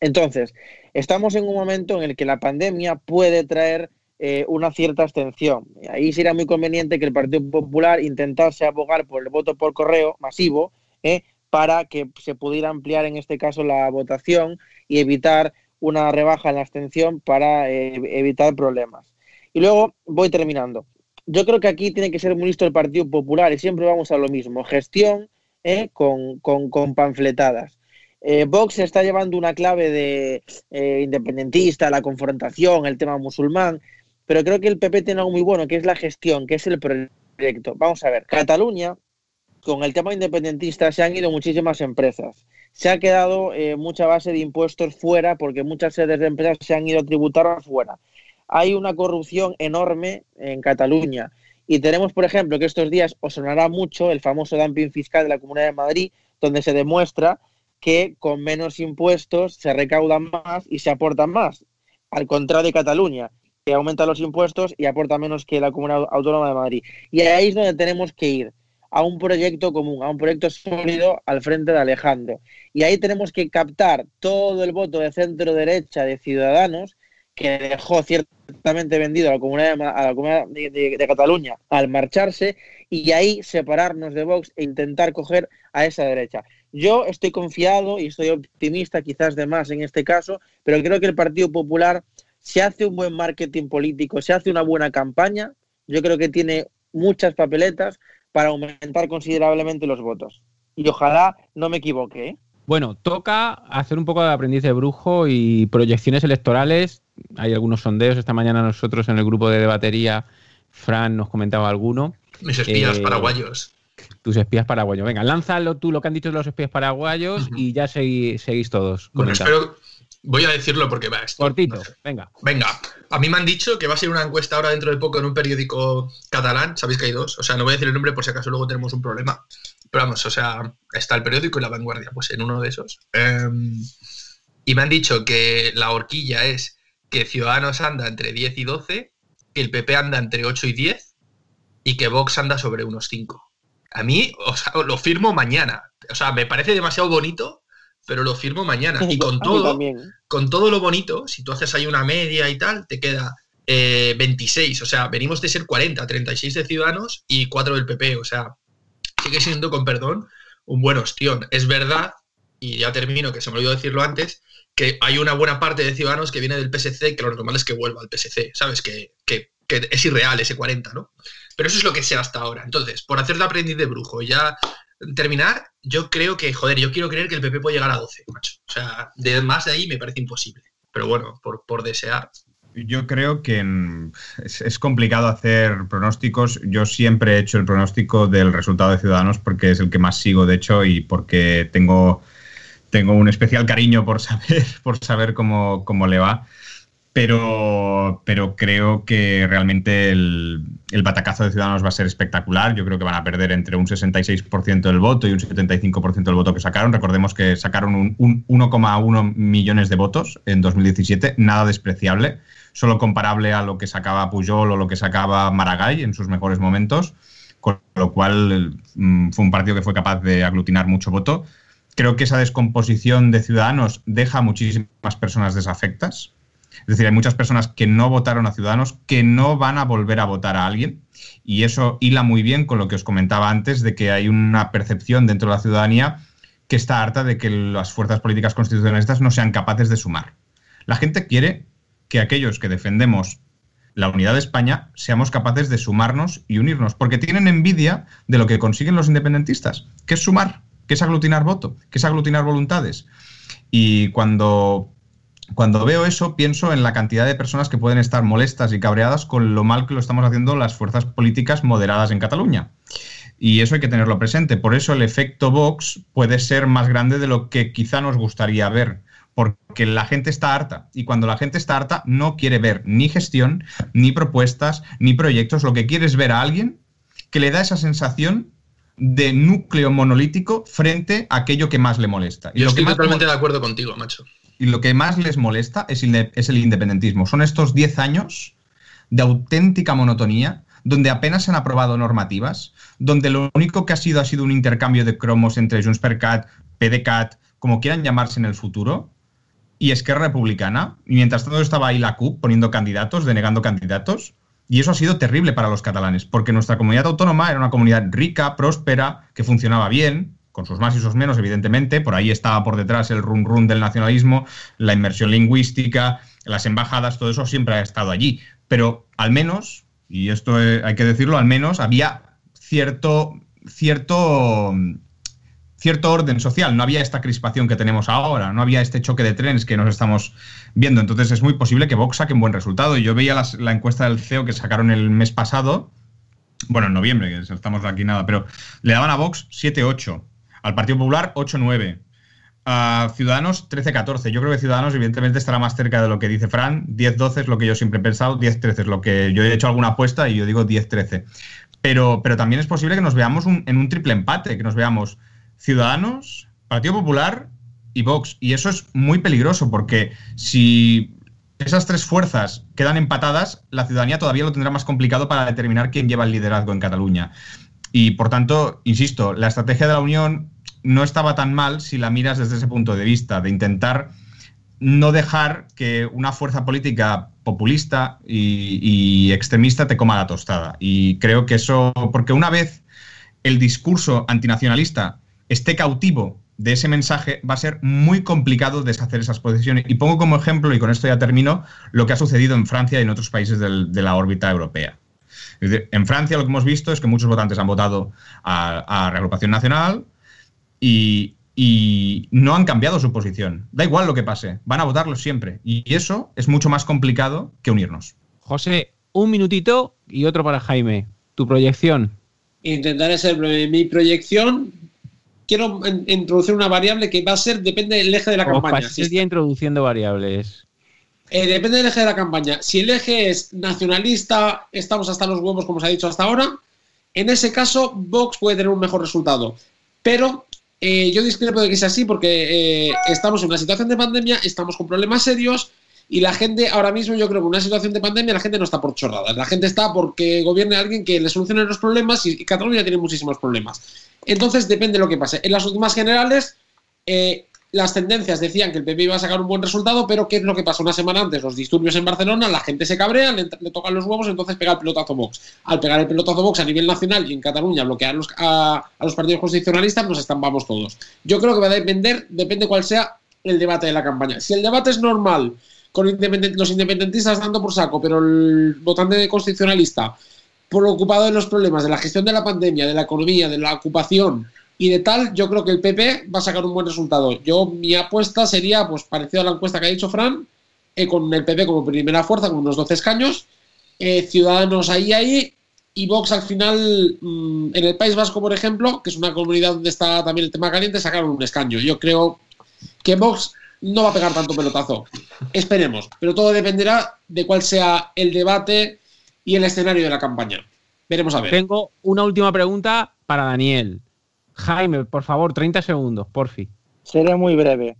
[0.00, 0.52] Entonces,
[0.94, 5.66] estamos en un momento en el que la pandemia puede traer eh, una cierta abstención.
[5.88, 10.16] Ahí sería muy conveniente que el Partido Popular intentase abogar por el voto por correo
[10.18, 16.12] masivo eh, para que se pudiera ampliar en este caso la votación y evitar una
[16.12, 19.10] rebaja en la abstención para eh, evitar problemas.
[19.52, 20.86] Y luego voy terminando.
[21.26, 24.10] Yo creo que aquí tiene que ser muy listo el Partido Popular y siempre vamos
[24.10, 25.28] a lo mismo, gestión
[25.92, 27.80] con, con panfletadas.
[28.22, 33.80] Eh, Vox está llevando una clave de eh, independentista, la confrontación, el tema musulmán,
[34.26, 36.66] pero creo que el PP tiene algo muy bueno, que es la gestión, que es
[36.66, 37.74] el proyecto.
[37.76, 38.96] Vamos a ver, Cataluña,
[39.62, 42.46] con el tema independentista, se han ido muchísimas empresas.
[42.72, 46.74] Se ha quedado eh, mucha base de impuestos fuera porque muchas sedes de empresas se
[46.74, 47.98] han ido a tributar afuera.
[48.52, 51.30] Hay una corrupción enorme en Cataluña.
[51.66, 55.28] Y tenemos, por ejemplo, que estos días os sonará mucho el famoso dumping fiscal de
[55.28, 57.38] la Comunidad de Madrid, donde se demuestra
[57.78, 61.64] que con menos impuestos se recaudan más y se aportan más.
[62.10, 63.30] Al contrario de Cataluña,
[63.64, 66.82] que aumenta los impuestos y aporta menos que la Comunidad Autónoma de Madrid.
[67.12, 68.52] Y ahí es donde tenemos que ir,
[68.90, 72.40] a un proyecto común, a un proyecto sólido al frente de Alejandro.
[72.72, 76.96] Y ahí tenemos que captar todo el voto de centro derecha de Ciudadanos,
[77.34, 82.56] que dejó ciertamente vendido a la Comunidad, de, de Cataluña al marcharse,
[82.88, 86.44] y ahí separarnos de Vox e intentar coger a esa derecha.
[86.72, 91.06] Yo estoy confiado y estoy optimista, quizás de más en este caso, pero creo que
[91.06, 92.04] el Partido Popular
[92.38, 95.52] se hace un buen marketing político, se hace una buena campaña,
[95.86, 97.98] yo creo que tiene muchas papeletas
[98.32, 100.42] para aumentar considerablemente los votos.
[100.76, 102.28] Y ojalá no me equivoque.
[102.28, 102.38] ¿eh?
[102.66, 107.02] Bueno, toca hacer un poco de aprendiz de brujo y proyecciones electorales.
[107.36, 108.16] Hay algunos sondeos.
[108.16, 110.26] Esta mañana nosotros en el grupo de debatería,
[110.70, 112.14] Fran nos comentaba alguno.
[112.40, 113.74] Mis espías eh, paraguayos
[114.22, 115.06] tus espías paraguayos.
[115.06, 119.10] Venga, lánzalo tú lo que han dicho los espías paraguayos y ya seguís, todos.
[119.12, 119.76] Bueno, espero,
[120.22, 121.42] voy a decirlo porque va esto.
[121.42, 122.30] Cortito, venga.
[122.42, 122.80] Venga,
[123.10, 125.18] a mí me han dicho que va a ser una encuesta ahora dentro de poco
[125.18, 127.94] en un periódico catalán, sabéis que hay dos, o sea, no voy a decir el
[127.94, 129.44] nombre por si acaso luego tenemos un problema.
[129.90, 133.00] Pero vamos, o sea, está el periódico y la vanguardia, pues en uno de esos.
[133.12, 133.74] Em,
[134.64, 136.76] y me han dicho que la horquilla es
[137.10, 139.12] que Ciudadanos anda entre 10 y 12,
[139.52, 141.16] que el PP anda entre 8 y 10
[141.84, 143.52] y que Vox anda sobre unos 5.
[143.92, 145.92] A mí, o sea, lo firmo mañana.
[146.08, 147.62] O sea, me parece demasiado bonito,
[148.06, 149.00] pero lo firmo mañana.
[149.10, 149.78] Y con todo,
[150.28, 153.34] con todo lo bonito, si tú haces ahí una media y tal, te queda
[153.66, 154.80] 26.
[154.80, 158.16] Eh, o sea, venimos de ser 40, 36 de Ciudadanos y 4 del PP.
[158.16, 158.54] O sea,
[159.22, 160.28] sigue siendo, con perdón,
[160.66, 161.46] un buen ostión.
[161.50, 162.14] Es verdad,
[162.60, 164.42] y ya termino, que se me olvidó decirlo antes,
[164.80, 167.54] que hay una buena parte de Ciudadanos que viene del PSC y que lo normal
[167.54, 168.80] es que vuelva al PSC, ¿sabes?
[168.80, 171.12] Que, que, es irreal ese 40, ¿no?
[171.54, 172.62] Pero eso es lo que sé hasta ahora.
[172.64, 174.56] Entonces, por hacer de aprendiz de brujo, ya
[175.14, 178.24] terminar, yo creo que, joder, yo quiero creer que el PP puede llegar a 12,
[178.28, 178.54] macho.
[178.66, 180.62] O sea, de más de ahí me parece imposible.
[180.90, 182.30] Pero bueno, por, desear.
[182.74, 183.62] Yo creo que
[184.42, 186.58] es, complicado hacer pronósticos.
[186.64, 190.16] Yo siempre he hecho el pronóstico del resultado de Ciudadanos porque es el que más
[190.16, 192.22] sigo, de hecho, y porque tengo,
[192.90, 196.46] tengo un especial cariño por saber, por saber cómo, cómo le va.
[197.12, 200.64] pero, pero creo que realmente el,
[201.02, 202.74] batacazo de Ciudadanos va a ser espectacular.
[202.74, 206.34] Yo creo que van a perder entre un 66% del voto y un 75% del
[206.34, 206.92] voto que sacaron.
[206.92, 212.38] Recordemos que sacaron un, 1,1 millones de votos en 2017, nada despreciable,
[212.72, 216.58] solo comparable a lo que sacaba Pujol o lo que sacaba Maragall en sus mejores
[216.58, 217.14] momentos,
[217.60, 221.44] con lo cual mm, fue un partido que fue capaz de aglutinar mucho voto.
[221.96, 226.34] Creo que esa descomposición de Ciudadanos deja a muchísimas personas desafectas.
[226.80, 230.20] Es decir, hay muchas personas que no votaron a Ciudadanos que no van a volver
[230.20, 231.02] a votar a alguien.
[231.44, 234.70] Y eso hila muy bien con lo que os comentaba antes de que hay una
[234.70, 236.18] percepción dentro de la ciudadanía
[236.68, 240.34] que está harta de que las fuerzas políticas constitucionalistas no sean capaces de sumar.
[240.86, 241.66] La gente quiere
[242.08, 243.40] que aquellos que defendemos
[243.94, 248.46] la unidad de España seamos capaces de sumarnos y unirnos, porque tienen envidia de lo
[248.46, 253.06] que consiguen los independentistas, que es sumar, que es aglutinar voto, que es aglutinar voluntades.
[253.70, 254.92] Y cuando
[255.54, 259.24] cuando veo eso, pienso en la cantidad de personas que pueden estar molestas y cabreadas
[259.24, 262.72] con lo mal que lo estamos haciendo las fuerzas políticas moderadas en Cataluña.
[263.38, 264.56] Y eso hay que tenerlo presente.
[264.56, 268.68] Por eso el efecto Vox puede ser más grande de lo que quizá nos gustaría
[268.68, 269.02] ver,
[269.34, 270.88] porque la gente está harta.
[270.92, 275.62] Y cuando la gente está harta, no quiere ver ni gestión, ni propuestas, ni proyectos.
[275.62, 276.80] Lo que quiere es ver a alguien
[277.30, 278.50] que le da esa sensación
[279.00, 282.52] de núcleo monolítico frente a aquello que más le molesta.
[282.54, 284.24] Y Yo estoy totalmente de acuerdo contigo, macho
[284.60, 287.24] y lo que más les molesta es el, independentismo.
[287.24, 288.54] Son estos 10 años
[289.08, 294.20] de auténtica monotonía, donde apenas se han aprobado normativas, donde lo único que ha sido
[294.20, 298.44] ha sido un intercambio de cromos entre Junts per Cat, PDCAT, como quieran llamarse en
[298.44, 299.08] el futuro,
[299.78, 300.98] y Esquerra Republicana.
[301.06, 304.34] Y mientras todo estaba ahí la CUP poniendo candidatos, denegando candidatos.
[304.72, 308.04] Y eso ha sido terrible para los catalanes, porque nuestra comunidad autónoma era una comunidad
[308.12, 312.00] rica, próspera, que funcionaba bien, con sus más y sus menos, evidentemente.
[312.00, 314.46] Por ahí estaba por detrás el run run del nacionalismo,
[314.78, 318.38] la inmersión lingüística, las embajadas, todo eso siempre ha estado allí.
[318.68, 322.22] Pero al menos, y esto hay que decirlo, al menos había
[322.54, 324.72] cierto, cierto,
[325.80, 326.76] cierto orden social.
[326.76, 329.88] No había esta crispación que tenemos ahora, no había este choque de trenes que nos
[329.88, 330.34] estamos
[330.74, 331.00] viendo.
[331.00, 332.96] Entonces es muy posible que Vox saque un buen resultado.
[332.98, 335.90] Yo veía la encuesta del CEO que sacaron el mes pasado.
[336.68, 338.46] Bueno, en noviembre, que estamos aquí nada, pero
[338.82, 340.22] le daban a Vox 7-8
[340.62, 341.98] al Partido Popular 8-9.
[342.66, 344.30] A Ciudadanos 13-14.
[344.30, 346.86] Yo creo que Ciudadanos, evidentemente, estará más cerca de lo que dice Fran.
[346.88, 348.38] 10-12 es lo que yo siempre he pensado.
[348.38, 351.24] 10-13 es lo que yo he hecho alguna apuesta y yo digo 10-13.
[351.80, 355.16] Pero, pero también es posible que nos veamos en un triple empate, que nos veamos
[355.60, 357.50] Ciudadanos, Partido Popular
[357.92, 358.38] y Vox.
[358.40, 361.14] Y eso es muy peligroso porque si
[361.58, 366.08] esas tres fuerzas quedan empatadas, la ciudadanía todavía lo tendrá más complicado para determinar quién
[366.08, 367.32] lleva el liderazgo en Cataluña.
[367.92, 370.50] Y por tanto, insisto, la estrategia de la Unión
[370.82, 374.12] no estaba tan mal si la miras desde ese punto de vista, de intentar
[374.78, 380.76] no dejar que una fuerza política populista y, extremista te coma la tostada.
[380.80, 382.82] Y creo que eso, porque una vez
[383.42, 385.19] el discurso antinacionalista
[385.50, 389.84] esté cautivo de ese mensaje, va a ser muy complicado deshacer esas posiciones.
[389.88, 392.98] Y pongo como ejemplo, y con esto ya termino, lo que ha sucedido en Francia
[392.98, 394.98] y en otros países de la órbita europea
[395.60, 400.04] en Francia lo que hemos visto es que muchos votantes han votado a, Reagrupación Nacional
[400.80, 401.36] y,
[402.30, 403.68] no han cambiado su posición.
[403.72, 405.60] Da igual lo que pase, van a votarlo siempre.
[405.62, 408.14] Y eso es mucho más complicado que unirnos.
[408.40, 411.06] José, un minutito y otro para Jaime.
[411.34, 412.12] Tu proyección.
[412.62, 414.72] Intentaré ser Mi proyección,
[415.50, 418.88] quiero introducir una variable que va a ser, depende del eje de la campaña.
[418.88, 420.64] Si día introduciendo variables.
[421.28, 422.62] Eh, depende del eje de la campaña.
[422.62, 426.56] Si el eje es nacionalista, estamos hasta los huevos, como se ha dicho hasta ahora,
[427.14, 429.56] en ese caso Vox puede tener un mejor resultado.
[430.04, 430.46] Pero
[430.80, 434.38] eh, yo discrepo de que sea así porque eh, estamos en una situación de pandemia,
[434.44, 435.72] estamos con problemas serios
[436.12, 438.58] y la gente ahora mismo yo creo que en una situación de pandemia la gente
[438.58, 442.26] no está por chorradas, la gente está porque gobierne alguien que le solucione los problemas
[442.26, 443.80] y, Cataluña tiene muchísimos problemas.
[444.26, 445.40] Entonces depende de lo que pase.
[445.42, 446.56] En las últimas generales
[447.72, 450.42] las tendencias decían que el PP iba a sacar un buen resultado, pero ¿qué es
[450.42, 450.82] lo que pasa?
[450.82, 454.26] Una semana antes, los disturbios en Barcelona, la gente se cabrea, le, tocan los huevos,
[454.26, 455.40] entonces pega el pelotazo Vox.
[455.64, 459.40] Al pegar el pelotazo Vox a nivel nacional y en Cataluña bloquear a, los partidos
[459.40, 460.98] constitucionalistas, nos estampamos todos.
[461.22, 464.40] Yo creo que va a depender, depende cuál sea el debate de la campaña.
[464.40, 465.54] Si el debate es normal,
[465.92, 470.16] con los independentistas dando por saco, pero el votante constitucionalista
[470.68, 473.74] preocupado de los problemas de la gestión de la pandemia, de la economía, de la
[473.74, 474.46] ocupación,
[474.78, 477.32] y de tal, yo creo que el PP va a sacar un buen resultado.
[477.42, 480.46] Yo, mi apuesta sería, pues, parecido a la encuesta que ha dicho Fran,
[480.96, 483.46] eh, con el PP como primera fuerza, con unos 12 escaños,
[483.98, 485.52] eh, Ciudadanos ahí, ahí,
[485.92, 489.74] y Vox al final, mm, en el País Vasco, por ejemplo, que es una comunidad
[489.74, 491.78] donde está también el tema caliente, sacaron un escaño.
[491.78, 492.38] Yo creo
[493.02, 495.04] que Vox no va a pegar tanto pelotazo.
[495.52, 498.98] Esperemos, pero todo dependerá de cuál sea el debate
[499.44, 500.64] y el escenario de la campaña.
[501.08, 501.50] Veremos a ver.
[501.50, 504.00] Tengo una última pregunta para Daniel.
[504.52, 506.68] Jaime, por favor, 30 segundos, porfi.
[507.02, 507.96] Seré muy breve.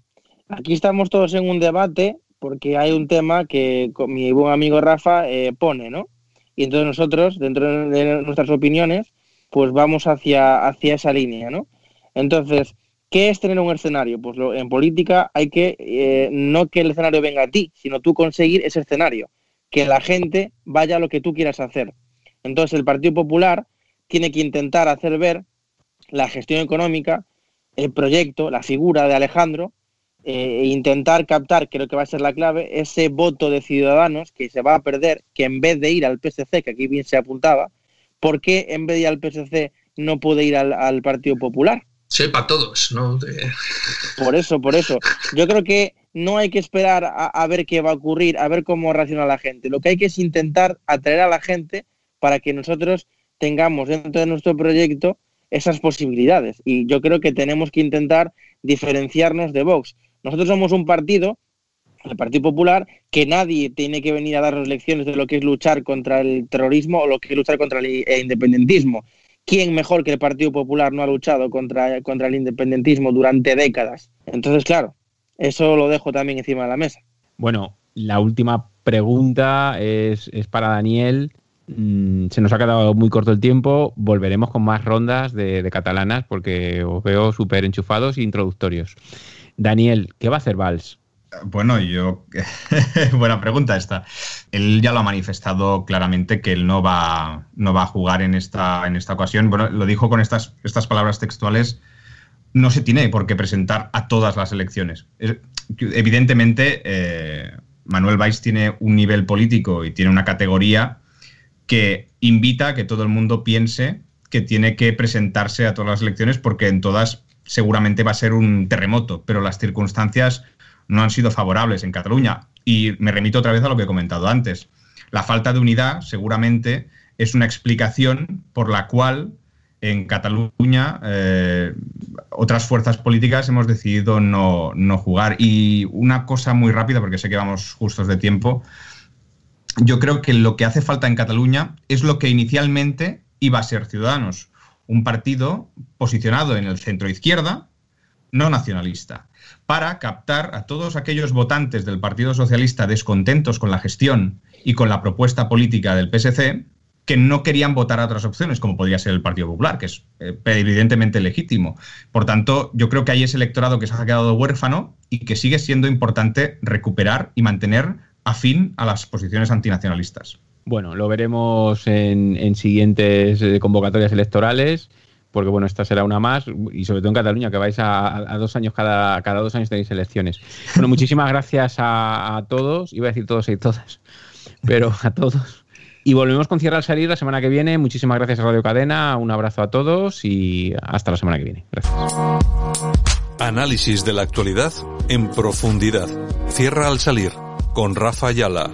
[0.49, 5.29] Aquí estamos todos en un debate porque hay un tema que mi buen amigo Rafa
[5.29, 6.09] eh, pone, ¿no?
[6.57, 9.13] Y entonces nosotros, dentro de nuestras opiniones,
[9.51, 11.67] pues vamos hacia, hacia esa línea, ¿no?
[12.15, 12.75] Entonces,
[13.11, 14.21] ¿qué es tener un escenario?
[14.21, 18.15] Pues en política hay que, eh, no que el escenario venga a ti, sino tú
[18.15, 19.31] conseguir ese escenario,
[19.71, 21.95] que la gente vaya a lo que tú quieras hacer.
[22.43, 23.67] Entonces, el Partido Popular
[24.09, 25.45] tiene que intentar hacer ver
[26.09, 27.25] la gestión económica,
[27.77, 29.73] el proyecto, la figura de Alejandro,
[30.25, 34.33] eh, e intentar captar, creo que va a ser la clave, ese voto de ciudadanos
[34.33, 37.05] que se va a perder, que en vez de ir al PSC, que aquí bien
[37.05, 37.71] se apuntaba,
[38.21, 41.87] ¿por qué en vez de ir al PSC no puede ir al, Partido Popular?
[42.11, 43.19] Sepa todos, ¿no?
[44.19, 44.99] Por eso, por eso.
[45.37, 48.65] Yo creo que no hay que esperar a, ver qué va a ocurrir, a ver
[48.65, 49.71] cómo reacciona la gente.
[49.71, 51.87] Lo que hay que es intentar atraer a la gente
[52.19, 53.07] para que nosotros
[53.39, 55.19] tengamos dentro de nuestro proyecto
[55.51, 56.61] esas posibilidades.
[56.65, 59.95] Y yo creo que tenemos que intentar diferenciarnos de Vox.
[60.25, 61.39] Nosotros somos un partido,
[62.03, 65.45] el Partido Popular, que nadie tiene que venir a darnos lecciones de lo que es
[65.45, 69.05] luchar contra el terrorismo o lo que es luchar contra el independentismo.
[69.51, 74.09] ¿Quién mejor que el Partido Popular no ha luchado contra, contra el independentismo durante décadas?
[74.27, 74.95] Entonces, claro,
[75.39, 77.01] eso lo dejo también encima de la mesa.
[77.37, 81.33] Bueno, la última pregunta es, es para Daniel.
[81.67, 83.93] Mm, se nos ha quedado muy corto el tiempo.
[83.97, 88.95] Volveremos con más rondas de, de catalanas porque os veo súper enchufados e introductorios.
[89.57, 91.00] Daniel, ¿qué va a hacer Valls?
[91.45, 92.27] Bueno, yo.
[93.13, 94.05] Buena pregunta esta.
[94.51, 98.35] Él ya lo ha manifestado claramente que él no va, no va a jugar en
[98.35, 99.49] esta, en esta ocasión.
[99.49, 101.81] Bueno, lo dijo con estas, estas palabras textuales.
[102.53, 105.07] No se tiene por qué presentar a todas las elecciones.
[105.79, 107.53] Evidentemente, eh,
[107.85, 110.99] Manuel Valls tiene un nivel político y tiene una categoría
[111.67, 116.03] que invita a que todo el mundo piense que tiene que presentarse a todas las
[116.03, 120.45] elecciones porque en todas seguramente va a ser un terremoto, pero las circunstancias
[120.91, 122.49] no han sido favorables en Cataluña.
[122.65, 124.69] Y me remito otra vez a lo que he comentado antes.
[125.11, 129.33] La falta de unidad seguramente es una explicación por la cual
[129.81, 131.75] en Cataluña eh,
[132.31, 135.37] otras fuerzas políticas hemos decidido no, no, jugar.
[135.39, 138.63] Y una cosa muy rápida, porque sé que vamos justos de tiempo,
[139.77, 143.63] yo creo que lo que hace falta en Cataluña es lo que inicialmente iba a
[143.63, 144.51] ser Ciudadanos,
[144.87, 147.70] un partido posicionado en el centro izquierda,
[148.33, 149.29] no nacionalista,
[149.67, 154.89] para captar a todos aquellos votantes del Partido Socialista descontentos con la gestión y con
[154.89, 156.65] la propuesta política del PSC
[157.05, 160.05] que no querían votar a otras opciones, como podría ser el Partido Popular, que es
[160.21, 161.77] eh, evidentemente legítimo.
[162.13, 165.35] Por tanto, yo creo que hay ese electorado que se ha quedado huérfano y que
[165.35, 170.39] sigue siendo importante recuperar y mantener afín a las posiciones antinacionalistas.
[170.65, 174.89] Bueno, lo veremos en, siguientes eh, convocatorias electorales,
[175.31, 178.57] porque bueno, esta será una más, y sobre todo en Cataluña, que vais a, dos
[178.57, 180.41] años, cada, cada dos años tenéis elecciones.
[180.75, 184.01] Bueno, muchísimas gracias a, todos, iba a decir todos y todas,
[184.63, 185.65] pero a todos.
[186.03, 187.77] Y volvemos con Cierra al Salir la semana que viene.
[187.77, 191.67] Muchísimas gracias a Radio Cadena, un abrazo a todos y hasta la semana que viene.
[191.71, 191.95] Gracias.
[193.39, 194.73] Análisis de la actualidad
[195.09, 196.09] en profundidad.
[196.49, 197.33] Cierra al Salir
[197.75, 198.71] con Rafa Ayala.